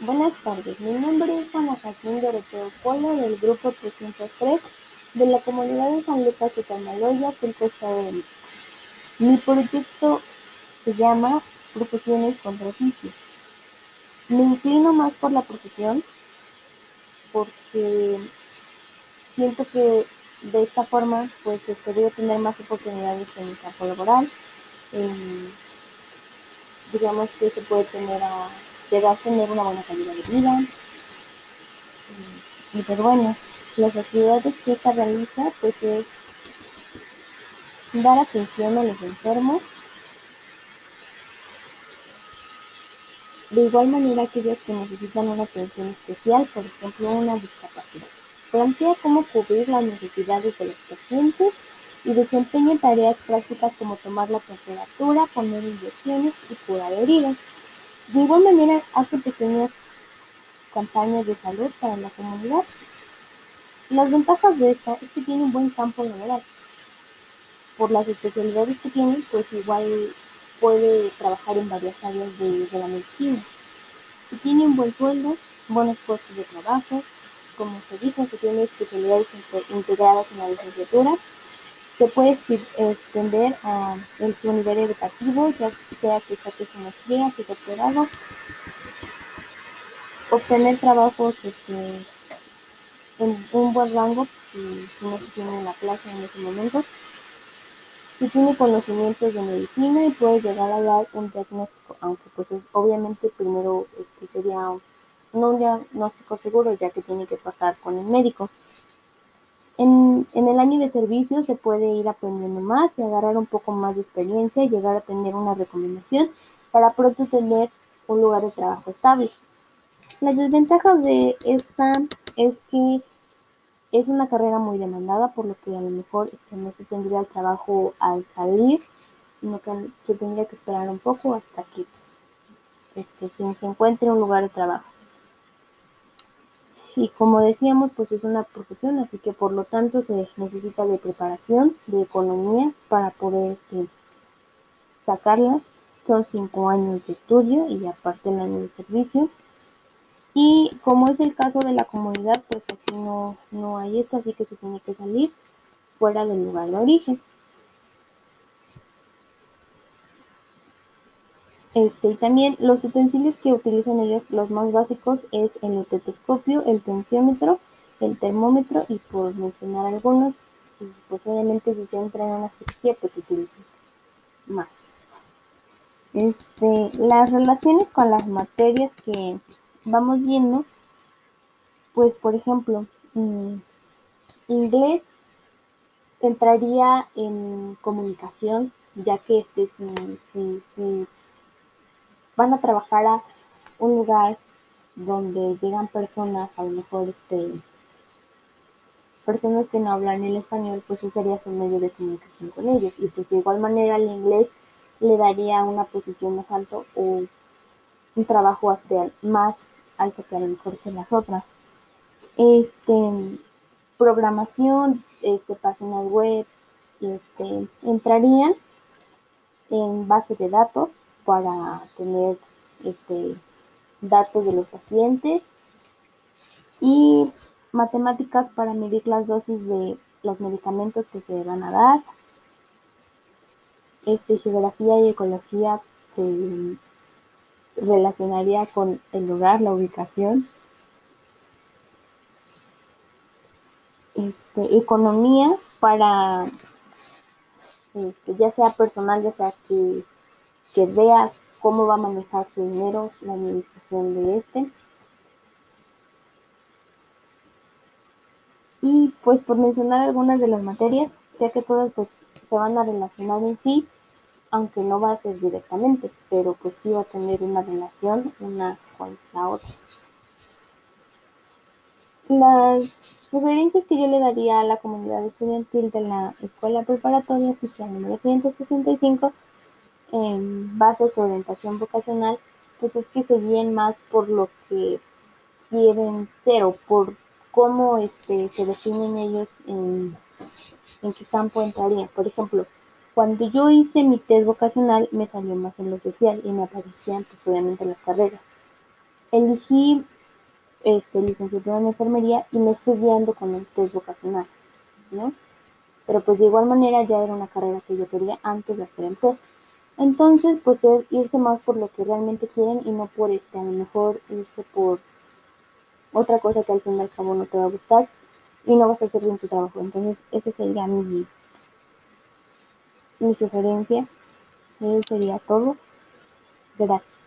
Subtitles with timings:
[0.00, 4.60] Buenas tardes, mi nombre es Ana Jacín Doroteo Polo del grupo 303
[5.14, 8.28] de la comunidad de San Lucas de Tamaloya, el Estado de México.
[9.18, 10.22] Mi proyecto
[10.84, 11.42] se llama
[11.74, 13.12] Profesiones contra oficios.
[14.28, 16.04] Me inclino más por la profesión
[17.32, 18.20] porque
[19.34, 20.06] siento que
[20.42, 24.30] de esta forma pues se podría tener más oportunidades en el campo laboral,
[26.92, 28.48] digamos que se puede tener a
[28.90, 30.60] llegar a tener una buena calidad de vida.
[32.74, 33.36] Y, pues bueno,
[33.76, 36.06] las actividades que esta realiza pues es
[37.92, 39.62] dar atención a los enfermos.
[43.50, 48.06] De igual manera aquellos que necesitan una atención especial, por ejemplo una discapacidad.
[48.50, 51.54] Plantea cómo cubrir las necesidades de los pacientes
[52.04, 57.36] y desempeña tareas prácticas como tomar la temperatura, poner inyecciones y curar heridas.
[58.08, 59.70] De igual manera, hace pequeñas
[60.72, 62.64] campañas de salud para la comunidad.
[63.90, 66.42] Las ventajas de esta es que tiene un buen campo laboral.
[67.76, 70.14] Por las especialidades que tiene, pues igual
[70.58, 73.42] puede trabajar en varias áreas de, la medicina.
[74.30, 75.36] Y tiene un buen sueldo,
[75.68, 77.02] buenos puestos de trabajo,
[77.56, 79.26] como se dijo, que tiene especialidades
[79.68, 81.16] integradas en la licenciatura,
[81.98, 82.38] se puede
[82.78, 83.96] extender a
[84.40, 88.08] su nivel educativo, ya sea que saque su maestría, su doctorado,
[90.30, 92.06] obtener trabajos este,
[93.18, 96.84] en un buen rango, si, no se tiene la clase en ese momento,
[98.20, 103.28] si tiene conocimientos de medicina y puede llegar a dar un diagnóstico, aunque pues obviamente
[103.36, 104.72] primero este, sería
[105.32, 108.48] no un diagnóstico seguro ya que tiene que pasar con el médico.
[109.78, 113.94] En, el año de servicio se puede ir aprendiendo más y agarrar un poco más
[113.94, 116.28] de experiencia y llegar a tener una recomendación
[116.72, 117.70] para pronto tener
[118.08, 119.30] un lugar de trabajo estable.
[120.20, 121.92] Las desventajas de esta
[122.36, 123.00] es que
[123.92, 127.20] es una carrera muy demandada, por lo que a lo mejor este, no se tendría
[127.20, 128.82] el trabajo al salir,
[129.40, 129.70] sino que
[130.04, 131.84] se tendría que esperar un poco hasta que
[132.96, 134.97] este, se encuentre un lugar de trabajo.
[136.98, 140.98] Y como decíamos, pues es una profesión, así que por lo tanto se necesita de
[140.98, 143.86] preparación, de economía para poder este,
[145.06, 145.60] sacarla.
[146.02, 149.30] Son cinco años de estudio y aparte el año de servicio.
[150.34, 154.32] Y como es el caso de la comunidad, pues aquí no, no hay esto, así
[154.32, 155.30] que se tiene que salir
[156.00, 157.20] fuera del lugar de origen.
[161.74, 166.80] Este, y también los utensilios que utilizan ellos, los más básicos, es el tetoscopio, el
[166.80, 167.60] tensiómetro,
[168.00, 170.34] el termómetro y por mencionar algunos,
[171.08, 173.64] pues obviamente si se entra en una cirugía, pues se utilizan
[174.46, 174.84] más.
[176.14, 179.38] Este, las relaciones con las materias que
[179.84, 180.64] vamos viendo,
[181.92, 183.56] pues por ejemplo, mm,
[184.48, 185.02] inglés
[186.20, 189.68] entraría en comunicación, ya que este,
[190.32, 191.06] si, si
[192.38, 193.22] van a trabajar a
[193.80, 194.38] un lugar
[194.94, 197.60] donde llegan personas, a lo mejor este,
[199.26, 202.94] personas que no hablan el español, pues eso sería su medio de comunicación con ellos.
[202.98, 204.48] Y pues de igual manera el inglés
[205.00, 207.22] le daría una posición más alto o
[208.14, 211.42] un trabajo hasta más alto que a lo mejor que las otras.
[212.36, 213.38] Este,
[213.96, 216.46] programación, este, páginas web,
[217.00, 218.54] este, entrarían
[219.70, 222.38] en base de datos, para tener
[222.84, 223.36] este,
[224.00, 225.42] datos de los pacientes
[226.80, 227.30] y
[227.70, 232.00] matemáticas para medir las dosis de los medicamentos que se van a dar.
[234.06, 236.78] Este, geografía y ecología se
[237.76, 240.48] relacionaría con el lugar, la ubicación.
[244.14, 246.46] Este, economía para
[247.92, 250.04] este, ya sea personal, ya sea que
[250.74, 251.30] que vea
[251.60, 254.70] cómo va a manejar su dinero, la administración de este.
[258.80, 262.84] Y pues por mencionar algunas de las materias, ya que todas pues se van a
[262.84, 263.86] relacionar en sí,
[264.50, 268.78] aunque no va a ser directamente, pero pues sí va a tener una relación una
[268.96, 269.68] con la otra.
[272.28, 272.90] Las
[273.30, 278.18] sugerencias que yo le daría a la comunidad estudiantil de la Escuela Preparatoria Oficial número
[278.18, 279.32] 165
[280.12, 282.38] en base a su orientación vocacional,
[282.80, 285.00] pues es que se guíen más por lo que
[285.68, 287.14] quieren ser o por
[287.50, 290.16] cómo este, se definen ellos en,
[291.02, 292.08] en qué campo entrarían.
[292.08, 292.66] Por ejemplo,
[293.14, 297.24] cuando yo hice mi test vocacional me salió más en lo social y me aparecían
[297.24, 298.40] pues obviamente las carreras.
[299.32, 300.04] elegí
[300.84, 304.46] este, licenciatura en enfermería y me fui guiando con el test vocacional,
[305.10, 305.32] ¿no?
[306.06, 309.06] Pero pues de igual manera ya era una carrera que yo quería antes de hacer
[309.06, 309.42] el test.
[309.98, 313.64] Entonces, pues es irse más por lo que realmente quieren y no por este, a
[313.64, 315.00] lo mejor irse por
[316.12, 318.08] otra cosa que al fin y al cabo no te va a gustar
[318.64, 319.80] y no vas a hacer bien tu trabajo.
[319.80, 321.26] Entonces, esa sería mi,
[323.18, 324.06] mi sugerencia.
[324.80, 325.76] Eso sería todo.
[326.78, 327.17] Gracias.